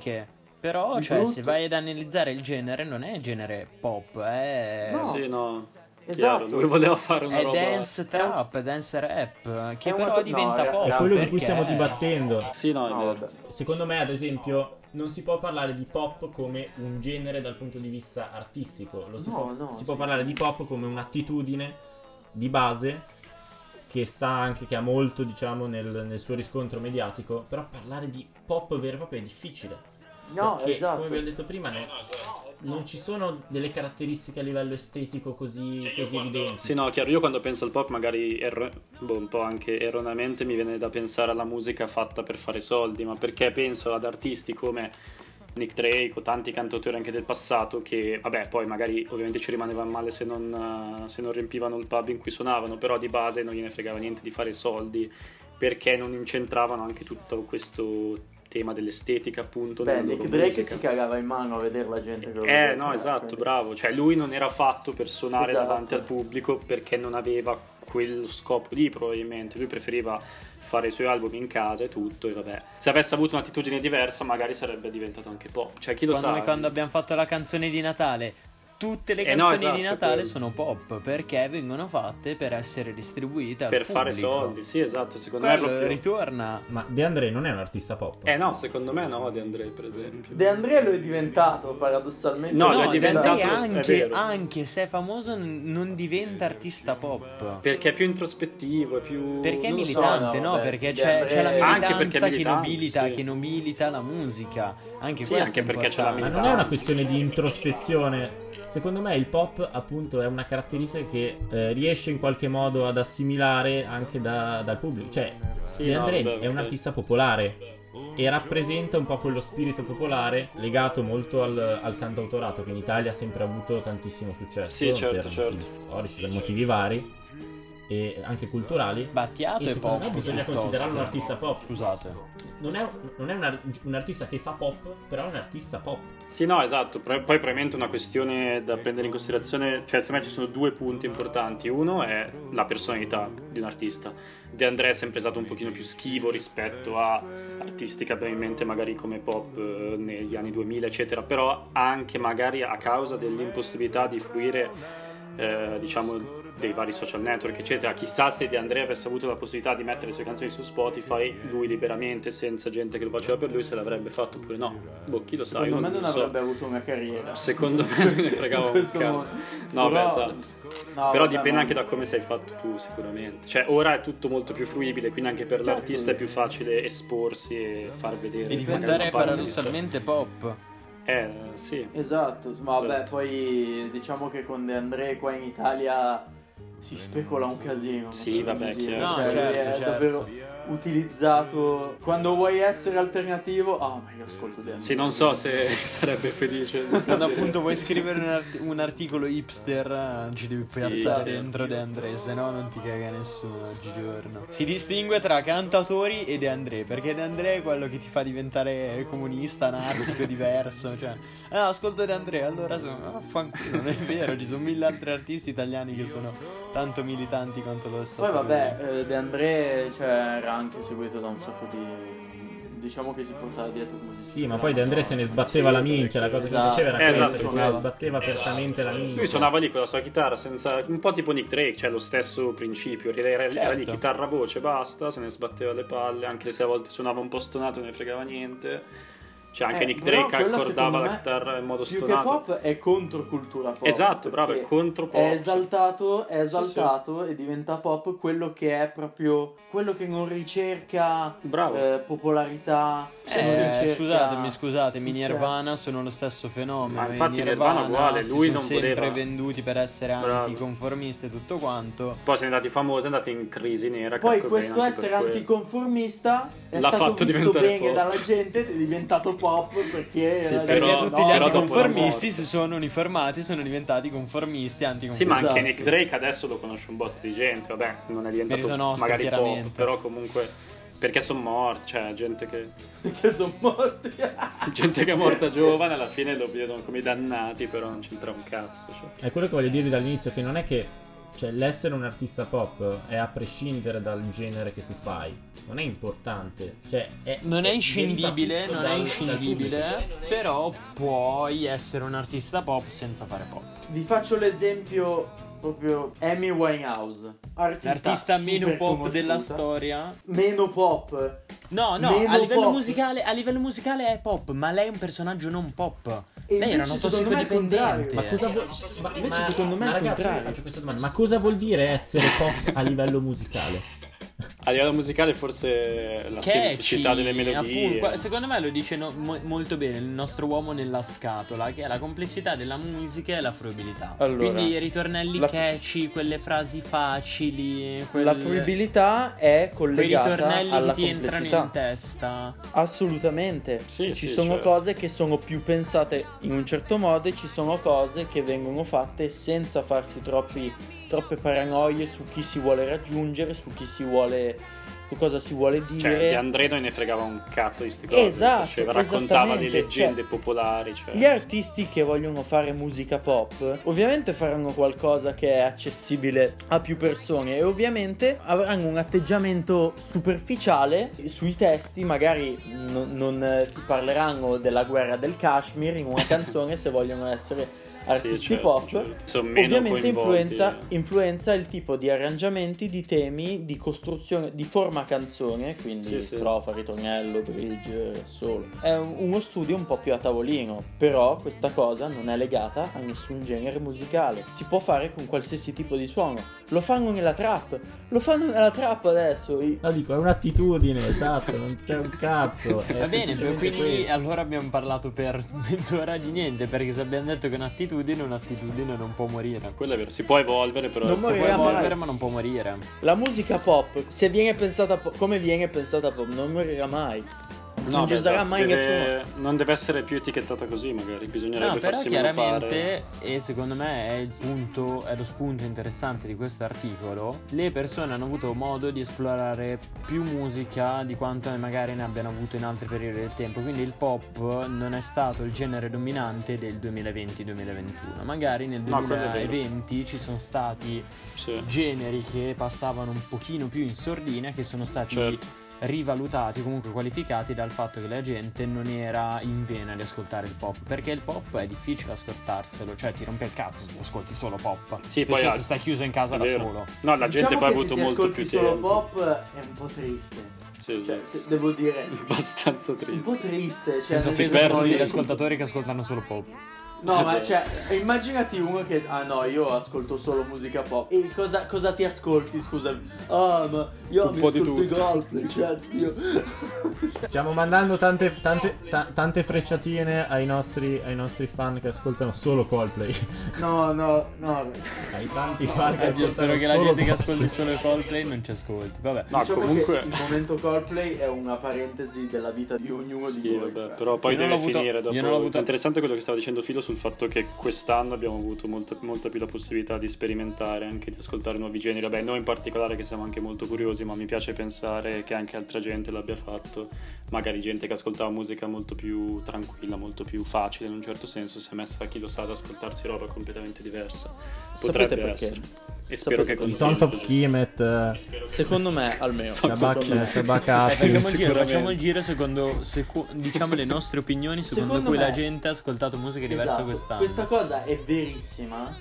[0.61, 1.31] Però, Di cioè, brutto.
[1.33, 4.91] se vai ad analizzare il genere, non è genere pop, è...
[4.93, 5.03] No.
[5.05, 5.65] Sì, no.
[6.05, 6.45] Esatto.
[6.47, 7.59] Chiaro, voleva fare una È roba...
[7.59, 10.87] dance trap, dance rap, che È una però co- diventa no, pop.
[10.87, 12.47] È quello di cui perché- stiamo dibattendo.
[12.51, 13.27] Sì, no, è No.
[13.49, 17.79] Secondo me, ad esempio, non si può parlare di pop come un genere dal punto
[17.79, 19.07] di vista artistico.
[19.09, 19.99] Lo si, No, può, no, si può sì.
[19.99, 21.73] parlare di pop come un'attitudine
[22.31, 23.01] di base
[23.87, 27.45] che sta anche, che ha molto, diciamo, nel, nel suo riscontro mediatico.
[27.47, 29.75] Però parlare di pop vero e proprio è difficile.
[30.33, 30.97] No, perché, esatto.
[30.97, 31.87] come vi ho detto prima, no-
[32.63, 36.59] non ci sono delle caratteristiche a livello estetico così, così evidenti.
[36.59, 40.43] Sì, no, chiaro, io quando penso al pop magari erro- boh, un po' anche erroneamente
[40.45, 44.53] mi viene da pensare alla musica fatta per fare soldi, ma perché penso ad artisti
[44.53, 44.91] come
[45.53, 49.89] Nick Drake o tanti cantautori anche del passato che, vabbè, poi magari ovviamente ci rimanevano
[49.89, 53.53] male se non, se non riempivano il pub in cui suonavano, però di base non
[53.53, 55.11] gliene fregava niente di fare soldi
[55.57, 58.15] perché non incentravano anche tutto questo
[58.51, 60.63] tema dell'estetica appunto Beh, Nick Drake musica.
[60.75, 63.75] si cagava in mano a vedere la gente che lo Eh no, esatto, quindi- bravo.
[63.75, 65.67] Cioè, lui non era fatto per suonare Esatto.
[65.67, 69.57] davanti al pubblico perché non aveva quello scopo lì, probabilmente.
[69.57, 72.27] Lui preferiva fare i suoi album in casa e tutto.
[72.27, 75.79] E vabbè, se avesse avuto un'attitudine diversa, magari sarebbe diventato anche pop.
[75.79, 76.43] Cioè, chi lo Quando, sa?
[76.43, 78.33] quando abbiamo fatto la canzone di Natale,
[78.81, 80.27] tutte le Eh no, canzoni di esatto, Natale quello.
[80.27, 84.27] sono pop perché vengono fatte per essere distribuite al per fare pubblico.
[84.31, 85.19] soldi, sì, esatto.
[85.19, 85.87] Secondo Quello me proprio.
[85.87, 86.61] ritorna.
[86.67, 88.25] Ma De André non è un artista pop.
[88.25, 90.33] Eh no, secondo me no, di Andrei, per esempio.
[90.35, 92.55] De André lo è diventato paradossalmente.
[92.55, 97.59] No, No, De André anche, anche se è famoso non diventa artista pop.
[97.61, 99.41] Perché è più introspettivo, è più.
[99.41, 99.81] Perché è lo so.
[99.83, 100.55] militante, no, no?
[100.57, 103.11] beh, perché De c'è, André- c'è la militanza che, militante, nobilita, sì.
[103.11, 104.75] che nobilita la musica.
[105.01, 106.35] Anche Sì, questo anche è perché c'è la importante.
[106.35, 108.49] Ma non è una questione di introspezione.
[108.71, 112.97] Secondo me il pop, appunto, è una caratteristica che eh, riesce in qualche modo ad
[112.97, 115.09] assimilare anche da- dal pubblico.
[115.09, 117.57] Cioè, Sì, De no, André vabbè, è un artista popolare
[118.15, 123.11] e rappresenta un po' quello spirito popolare legato molto al, al cantautorato che in Italia
[123.11, 125.65] ha sempre avuto tantissimo successo Sì, certo, certo.
[125.65, 127.13] storici, per motivi vari
[127.91, 129.09] e anche culturali.
[129.11, 129.99] Battiato E e pop.
[129.99, 131.59] me bisogna considerarlo un artista pop.
[131.59, 132.29] Scusate.
[132.59, 135.79] Non è, non è un, ar- un artista che fa pop, però è un artista
[135.79, 135.97] pop.
[136.27, 137.01] Sì, no, esatto.
[137.01, 140.71] Pro- Poi probabilmente una questione da prendere in considerazione, cioè secondo me ci sono due
[140.71, 141.67] punti importanti.
[141.67, 144.13] Uno è la personalità di un artista.
[144.49, 147.21] De André è sempre stato un pochino più schivo rispetto a
[147.59, 152.17] artisti che abbiamo in mente magari come pop eh, negli anni 2000, eccetera, però anche
[152.17, 154.69] magari a causa dell'impossibilità di fruire,
[155.35, 157.93] eh, diciamo, dei vari social network, eccetera.
[157.93, 161.33] Chissà se De Andrea avesse avuto la possibilità di mettere le sue canzoni su Spotify,
[161.49, 164.79] lui liberamente, senza gente che lo faceva per lui, se l'avrebbe fatto oppure no.
[165.05, 165.63] Boh, chi lo sa.
[165.63, 166.19] Secondo me non so.
[166.19, 167.33] avrebbe avuto una carriera.
[167.35, 169.33] Secondo me non ne fregava un cazzo.
[169.71, 170.59] No, Però- beh, esatto.
[170.95, 173.45] No, Però vabbè, dipende ma- anche da come sei fatto tu, sicuramente.
[173.47, 175.71] Cioè, ora è tutto molto più fruibile, quindi anche per Certo.
[175.71, 178.43] l'artista è più facile esporsi e far vedere.
[178.43, 180.55] E magari diventare paradossalmente pop.
[181.03, 181.85] Eh, sì.
[181.91, 183.09] Esatto, ma vabbè, Esatto.
[183.15, 186.23] poi diciamo che con De André qua in Italia
[186.81, 188.11] si specola un casino.
[188.11, 189.05] Sì, vabbè, chiaro.
[189.05, 189.89] No, cioè, lui certo, è certo.
[189.91, 190.29] davvero
[190.71, 191.97] utilizzato.
[192.01, 194.85] Quando vuoi essere alternativo, ah, ma io ascolto De André.
[194.85, 196.85] Sì, non so se sarebbe felice.
[196.85, 201.23] Quando appunto vuoi scrivere un, art- un articolo hipster, eh, ci devi piazzare certo.
[201.23, 204.45] dentro De André, se no non ti caga nessuno oggigiorno.
[204.49, 208.23] Si distingue tra cantatori e De André, perché De André è quello che ti fa
[208.23, 210.97] diventare comunista, anarchico, diverso.
[210.97, 211.15] Cioè,
[211.49, 213.15] ah, ascolto De André, allora sono.
[213.15, 216.33] Affanculo, non è vero, ci sono mille altri artisti italiani che sono
[216.71, 218.21] tanto militanti quanto lo è stato.
[218.21, 218.41] Poi lui.
[218.41, 222.29] vabbè, eh, De André cioè, era anche seguito da un sacco di...
[222.81, 224.39] Diciamo che si portava dietro musicisti.
[224.41, 226.69] Sì, ma poi De André se ne sbatteva Sì, la minchia, la cosa che esatto.
[226.69, 227.71] faceva era Eh, questa, esatto, che se ne suonava.
[227.71, 229.15] sbatteva apertamente la minchia.
[229.17, 230.83] Lui suonava lì con la sua chitarra, senza...
[230.87, 233.13] un po' tipo Nick Drake, cioè lo stesso principio.
[233.13, 233.91] Era, era lì Certo.
[233.91, 237.37] chitarra voce, basta, se ne sbatteva le palle, anche se a volte suonava un po'
[237.37, 238.81] stonato non ne fregava niente.
[239.51, 242.27] Cioè anche Eh, Nick Drake accordava la chitarra in modo Più che stonato.
[242.29, 243.85] pop è controcultura pop.
[243.85, 245.19] Esatto, bravo, è contro pop.
[245.19, 245.33] È sì.
[245.35, 251.35] esaltato, è Sì, esaltato e diventa pop quello che è proprio quello che non ricerca
[251.41, 251.75] Bravo.
[251.75, 253.09] eh, popolarità.
[253.23, 255.13] Eh, scusatemi, scusatemi, i.
[255.13, 256.99] Nirvana sono lo stesso fenomeno.
[257.01, 260.45] Ma I infatti Nirvana uguale, si lui sono non sempre voleva- venduti per essere Bravo.
[260.45, 262.17] anticonformisti e tutto quanto.
[262.23, 264.17] Poi è andati famosi, è andato in crisi nera.
[264.17, 267.93] Poi questo essere anticonformista è L'ha stato fatto visto diventare bene pop.
[267.93, 272.31] dalla gente ed è diventato pop perché, Sì, era- Perché Però- tutti no, gli anticonformisti
[272.31, 275.43] si sono uniformati, sono diventati conformisti, Sì, anticonformisti.
[275.43, 275.61] ma anche.
[275.61, 277.69] Nick Drake adesso lo conosce un botto di gente.
[277.69, 279.69] Vabbè, non è diventato Merito nostro, magari pop, chiaramente.
[279.75, 280.47] però comunque
[281.01, 282.63] perché sono morti, cioè gente che,
[283.01, 284.13] che sono morti.
[284.71, 288.29] gente che è morta giovane alla fine lo vedono come i dannati, però non c'entra
[288.29, 288.85] un cazzo.
[288.87, 289.25] Cioè.
[289.27, 290.85] È quello che voglio dirvi dall'inizio, che non è che
[291.35, 295.35] cioè, l'essere un artista pop è a prescindere dal genere che tu fai.
[295.65, 296.75] Non è importante.
[296.87, 302.87] Cioè, è, Non è inscindibile, non dal- è inscindibile, però puoi essere un artista pop
[302.89, 303.63] senza fare pop.
[303.87, 307.33] Vi faccio l'esempio proprio Amy Winehouse.
[307.53, 310.13] Artista, L'artista meno pop della storia.
[310.25, 311.39] Meno pop.
[311.69, 312.71] No, no, Meno a livello, pop.
[312.73, 316.23] musicale, a livello musicale è pop, ma lei è un personaggio non pop.
[316.47, 318.13] E lei era una tossicodipendente.
[318.13, 318.67] Ma cosa vuol
[319.01, 320.41] ma, invece secondo me è il contrario.
[320.41, 321.01] faccio questa domanda.
[321.01, 323.81] Ma cosa vuol dire essere pop a livello musicale?
[324.63, 327.57] A livello musicale forse la semplicità Catchy, delle melodie.
[327.85, 331.71] appunto, qua- secondo me lo dice no- mo- molto bene il nostro uomo nella scatola,
[331.71, 334.15] che è la complessità della musica e la fruibilità.
[334.17, 340.35] Allora, Quindi i ritornelli la- catchy, quelle frasi facili, quel- La fruibilità è quei collegata
[340.35, 341.63] ritornelli alla che ti entrano complessità.
[341.63, 342.55] in testa.
[342.71, 343.81] Assolutamente.
[343.87, 344.69] Sì, ci sì, sono certo.
[344.69, 348.83] cose che sono più pensate in un certo modo e ci sono cose che vengono
[348.83, 350.71] fatte senza farsi troppi,
[351.07, 354.30] troppe paranoie su chi si vuole raggiungere, su chi si vuole
[355.11, 356.17] su cosa si vuole Cioè, dire.
[356.17, 358.25] De André non ne fregava un cazzo di ste cose.
[358.25, 360.95] Esatto, faceva, raccontava le esattamente, leggende cioè, popolari.
[360.95, 361.15] Cioè.
[361.15, 366.95] Gli artisti che vogliono fare musica pop ovviamente faranno qualcosa che è accessibile a più
[366.95, 374.85] persone e ovviamente avranno un atteggiamento superficiale sui testi, magari non, non, ti parleranno della
[374.85, 378.87] guerra del Kashmir in una canzone se vogliono essere artisti Sì, certo, pop.
[378.89, 379.39] certo.
[379.59, 386.07] Ovviamente influenza, influenza il tipo di arrangiamenti, di temi, di costruzione, di forma canzone, quindi
[386.07, 386.35] Sì, sì.
[386.35, 388.65] strofa, ritornello, bridge, solo.
[388.81, 392.89] È un- uno studio un po' più a tavolino, però questa cosa non è legata
[392.93, 394.43] a nessun genere musicale.
[394.51, 396.39] Si può fare con qualsiasi tipo di suono.
[396.69, 399.59] Lo fanno nella trap, lo fanno nella trap adesso.
[399.61, 402.81] I- No, dico, è un'attitudine, esatto, non c'è un cazzo.
[402.87, 404.11] è Va bene, quindi questo.
[404.13, 408.95] allora abbiamo parlato per mezz'ora di niente, perché se abbiamo detto che è un'attitudine, un'attitudine
[408.95, 409.73] non può morire.
[409.75, 411.05] Quello è vero, si può evolvere, però.
[411.07, 411.67] Non Si può morirà mai.
[411.69, 412.77] evolvere ma non può morire.
[413.01, 417.23] La musica pop, se viene pensata po- come viene pensata pop, non morirà mai.
[417.85, 419.41] No, non beh, ci sarà esatto, mai deve- nessuno.
[419.41, 421.25] Non deve essere più etichettata così, magari.
[421.27, 426.27] Bisognerebbe No, però farsi chiaramente, e secondo me è, il punto, è lo spunto interessante
[426.27, 431.93] di questo articolo, le persone hanno avuto modo di esplorare più musica di quanto magari
[431.95, 433.61] ne abbiano avuto in altri periodi del tempo.
[433.61, 438.23] Quindi il pop non è stato il genere dominante del 2020-2021.
[438.23, 439.31] Magari nel No, quello è vero.
[439.47, 441.03] 2020 ci sono stati
[441.35, 441.61] Sì.
[441.65, 445.47] generi che passavano un pochino più in sordina, che sono stati Certo.
[445.83, 450.53] Rivalutati, comunque qualificati dal fatto che la gente non era in vena di ascoltare il
[450.53, 454.57] pop, perché il pop è difficile ascoltarselo, cioè ti rompe il cazzo se ascolti solo
[454.61, 454.99] pop.
[455.03, 456.85] Sì, Specie poi se ha- stai chiuso in casa da solo.
[457.01, 458.87] No, la gente Diciamo poi ha avuto se molto ascolti più solo tempo.
[458.87, 459.21] pop
[459.55, 460.59] è un po' triste.
[460.79, 461.39] Sì, Cioè, sì.
[461.39, 463.03] se- devo dire, abbastanza un po'
[463.35, 463.47] triste.
[463.47, 463.91] triste.
[463.93, 466.45] Cioè, Senza offesa per tutti gli ascoltatori che ascoltano solo pop.
[467.01, 467.61] No, ma cioè,
[467.99, 469.03] immaginati uno che.
[469.07, 471.11] Ah no, io ascolto solo musica pop.
[471.11, 472.61] E cosa, cosa ti ascolti?
[472.61, 472.99] Scusami.
[473.27, 474.87] Ah, ma io Un mi po' di ascolto i.
[474.87, 476.13] Coldplay, cioè, zio.
[477.23, 482.65] Stiamo mandando tante, tante, ta- tante frecciatine ai nostri, ai nostri fan che ascoltano solo
[482.65, 483.13] Coldplay.
[483.57, 484.71] No, no, no.
[485.13, 487.09] ai tanti fan che Eh, ascoltano spero che la gente che Coldplay.
[487.09, 488.99] ascolti solo Coldplay non ci ascolti.
[489.01, 489.25] Vabbè.
[489.29, 489.99] No, diciamo comunque...
[489.99, 493.71] che il momento Coldplay è una parentesi della vita di ognuno Sì, di voi.
[493.71, 495.15] vabbè, però poi Io deve l'ho avuto- finire dopo.
[495.15, 498.13] io non l'ho avuto- È interessante quello che stava dicendo Filo sul fatto che quest'anno
[498.13, 502.01] abbiamo avuto molta, molta più la possibilità di sperimentare, anche di ascoltare nuovi generi.
[502.01, 505.55] Vabbè, noi in particolare che siamo anche molto curiosi, ma mi piace pensare che anche
[505.55, 506.89] altra gente l'abbia fatto.
[507.29, 511.61] Magari gente che ascoltava musica molto più tranquilla, molto più facile in un certo senso,
[511.61, 514.35] si è messa, chi lo sa, ad ascoltarsi roba completamente diversa.
[514.73, 515.45] Sapete Potrebbe perché?
[515.45, 515.61] essere.
[516.11, 517.25] E spero che I continui Sons of.
[517.25, 519.51] Kemet, eh, Secondo me, almeno.
[519.51, 520.27] Sons Shabak, secondo me.
[520.29, 520.97] Shabak Eh, Hafiz.
[520.97, 525.17] facciamo, il giro, facciamo il giro secondo secu- diciamo le nostre opinioni secondo, Secondo cui
[525.17, 527.17] me- la gente ha ascoltato musiche diverse Esatto, quest'anno.
[527.19, 528.93] Questa cosa è verissima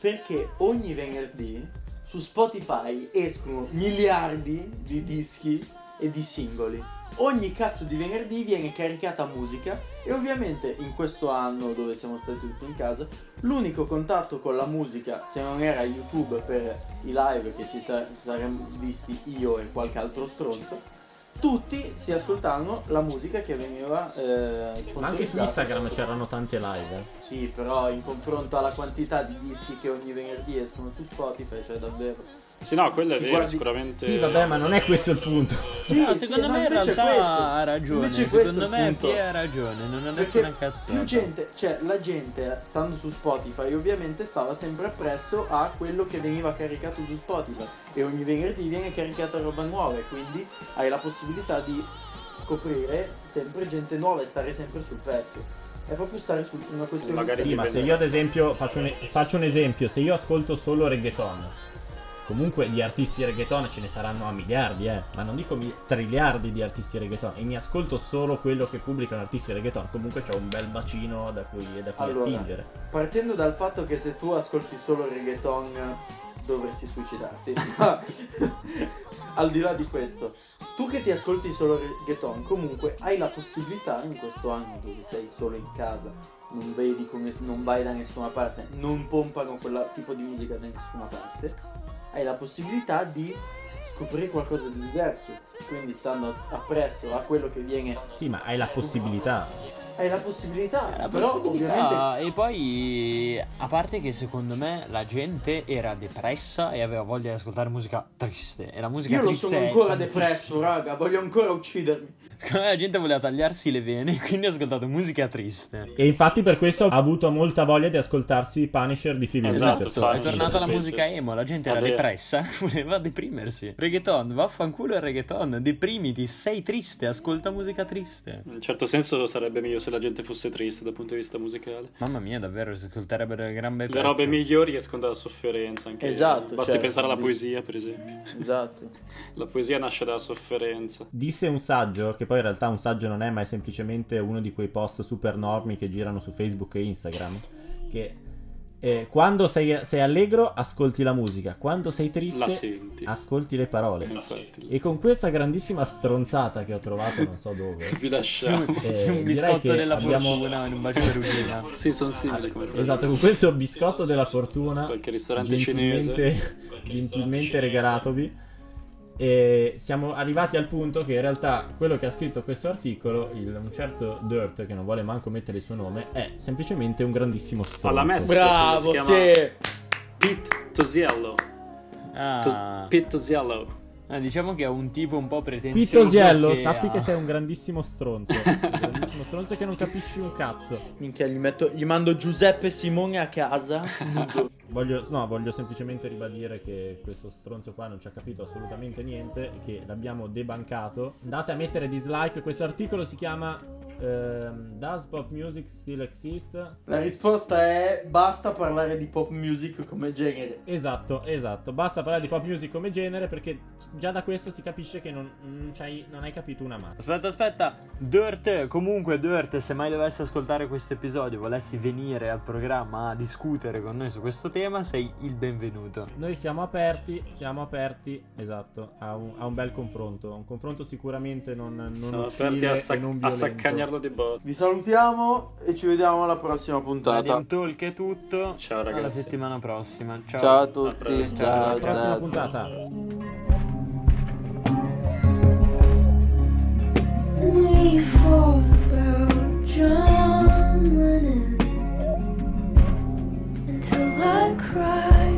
[0.00, 1.64] perché ogni venerdì
[2.08, 5.64] su Spotify escono miliardi di dischi
[6.00, 6.82] e di singoli.
[7.16, 12.38] Ogni cazzo di venerdì viene caricata musica e ovviamente in questo anno dove siamo stati
[12.38, 13.06] tutti in casa
[13.40, 18.06] l'unico contatto con la musica se non era YouTube per i live che si sa-
[18.22, 20.80] saremmo visti io e qualche altro stronzo
[21.40, 25.38] tutti si ascoltavano la musica che veniva eh, Ma anche su.
[25.38, 26.96] Instagram c'erano tante live.
[26.96, 27.02] eh.
[27.20, 31.76] Sì, però in confronto alla quantità di dischi che ogni venerdì escono su Spotify, cioè
[31.78, 32.16] davvero.
[32.64, 34.06] Sì, no, quello è vero, guardi- sicuramente.
[34.08, 35.54] Sì, vabbè, ma non è questo il punto.
[35.82, 38.04] Sì, No, sì, secondo no, me in realtà questo- ha ragione.
[38.06, 39.08] invece questo Secondo me punto.
[39.08, 40.92] Pia ha ragione, non ha detto Perché una cazzata.
[40.92, 46.18] più gente, cioè la gente stando su Spotify ovviamente stava sempre appresso a quello che
[46.20, 50.96] veniva caricato su Spotify e ogni venerdì viene caricata roba nuova e quindi hai la
[50.96, 51.84] possibilità di
[52.42, 55.66] scoprire sempre gente nuova e stare sempre sul pezzo.
[55.86, 58.92] È proprio stare su una questione Magari Sì, ma se io ad esempio faccio un,
[59.08, 61.46] faccio un esempio, se io ascolto solo reggaeton,
[62.26, 66.52] comunque di artisti reggaeton ce ne saranno a miliardi, eh, ma non dico mi- triliardi
[66.52, 70.48] di artisti reggaeton, e mi ascolto solo quello che pubblicano artisti reggaeton, comunque c'ho un
[70.48, 72.66] bel bacino da cui, da cui Allora, attingere.
[72.90, 75.96] Partendo dal fatto che se tu ascolti solo reggaeton
[76.44, 77.54] dovresti suicidarti.
[79.38, 80.34] Al di là di questo,
[80.74, 85.30] tu che ti ascolti solo reggaeton, comunque hai la possibilità in questo anno dove sei
[85.32, 86.10] solo in casa,
[86.50, 90.66] non vedi come non vai da nessuna parte, non pompano quel tipo di musica da
[90.66, 91.54] nessuna parte,
[92.14, 93.32] hai la possibilità di
[93.94, 95.30] scoprire qualcosa di diverso.
[95.68, 99.46] Quindi stando appresso a quello che viene, Sì, ma hai la possibilità.
[99.98, 101.74] Hai la possibilità, La però possibilità-
[102.14, 107.30] ovviamente E poi, a parte che secondo me la gente era depressa e aveva voglia
[107.30, 108.70] di ascoltare musica triste.
[108.72, 110.20] E la musica io lo triste sono è ancora tantissimo.
[110.24, 112.14] depresso, raga, voglio ancora uccidermi.
[112.40, 115.92] Secondo me la gente voleva tagliarsi le vene, quindi ha ascoltato musica triste.
[115.96, 120.12] E infatti per questo ha avuto molta voglia di ascoltarsi Punisher di Phil Esatto, fa-
[120.12, 121.90] è tornata la musica emo, la gente era Vabbè.
[121.90, 123.74] depressa, voleva deprimersi.
[123.76, 128.42] Reggaeton, vaffanculo il reggaeton, deprimiti, sei triste, ascolta musica triste.
[128.46, 131.38] In un certo senso sarebbe meglio se la gente fosse triste dal punto di vista
[131.38, 131.90] musicale.
[131.98, 135.88] Mamma mia, davvero, si ascolterebbero gran bei Le robe migliori escono dalla sofferenza.
[135.88, 138.20] Anche Esatto, Basti cioè, pensare alla di- poesia, per esempio.
[138.38, 138.90] Esatto.
[139.34, 141.06] La poesia nasce dalla sofferenza.
[141.10, 144.40] Disse un saggio, che poi in realtà un saggio non è, ma è semplicemente uno
[144.40, 147.40] di quei post super normi che girano su Facebook e Instagram.
[147.90, 148.14] Che
[148.80, 154.08] eh, quando sei, sei allegro, ascolti la musica, quando sei triste, ascolti le parole.
[154.68, 157.88] E con questa grandissima stronzata che ho trovato, non so dove.
[157.98, 158.66] Vi lasciamo.
[158.82, 161.64] eh, un biscotto della abbiamo- fortuna in un bacio perugina.
[161.74, 162.80] sì, sono simili come frasi.
[162.82, 168.46] Esatto, con questo biscotto della fortuna, Qualche ristorante gentilmente, gentilmente regalatovi.
[169.20, 173.48] E siamo arrivati al punto che in realtà quello che ha scritto questo articolo, il,
[173.48, 177.64] un certo Dirt, che non vuole manco mettere il suo nome, è semplicemente un grandissimo
[177.64, 177.88] stronzo.
[177.88, 178.32] Alla messa.
[178.32, 179.50] Bravo, Si chiama- sì.
[180.18, 181.34] Pete Tosiello.
[182.14, 183.77] Ah, To- Pete Tosiello.
[184.08, 185.90] Ah, diciamo che è un tipo un po' pretenzioso.
[185.90, 188.32] Pitosiello, che sappi ha- che sei un grandissimo stronzo.
[188.44, 190.80] un grandissimo stronzo che non capisci un cazzo.
[190.98, 193.84] Minchia, gli, metto, gli mando Giuseppe Simone a casa.
[194.70, 199.50] Voglio, no, voglio semplicemente ribadire che questo stronzo qua non ci ha capito assolutamente niente,
[199.64, 201.14] che l'abbiamo debancato.
[201.22, 203.58] Andate a mettere dislike, questo articolo si chiama
[204.00, 206.54] Ehm, does pop music still exist?
[206.84, 210.60] La risposta è basta parlare di pop music come genere.
[210.64, 211.72] Esatto, esatto.
[211.72, 213.58] Basta parlare di pop music come genere perché
[213.96, 216.98] già da questo si capisce che non, non, c'hai- non hai capito una mazza.
[216.98, 217.78] Aspetta, aspetta.
[217.98, 223.82] Dirt, comunque Dirt, se mai dovessi ascoltare questo episodio, volessi venire al programma a discutere
[223.82, 226.06] con noi su questo tema, sei il benvenuto.
[226.16, 230.32] Noi siamo aperti, siamo aperti, esatto, a un, a un bel confronto.
[230.34, 233.87] Un confronto sicuramente non, non Siamo aperti a, e sac- non a violento.
[233.88, 234.40] Carlo De Bot.
[234.42, 237.36] Vi salutiamo e ci vediamo alla prossima puntata.
[237.38, 238.56] In Talk è tutto.
[238.58, 238.98] Ciao ragazzi.
[238.98, 240.20] Alla settimana prossima.
[240.26, 241.26] Ciao, ciao a tutti.
[241.28, 242.68] Ciao, ciao, alla prossima puntata.
[247.40, 248.62] We fall
[253.66, 255.37] until I cry.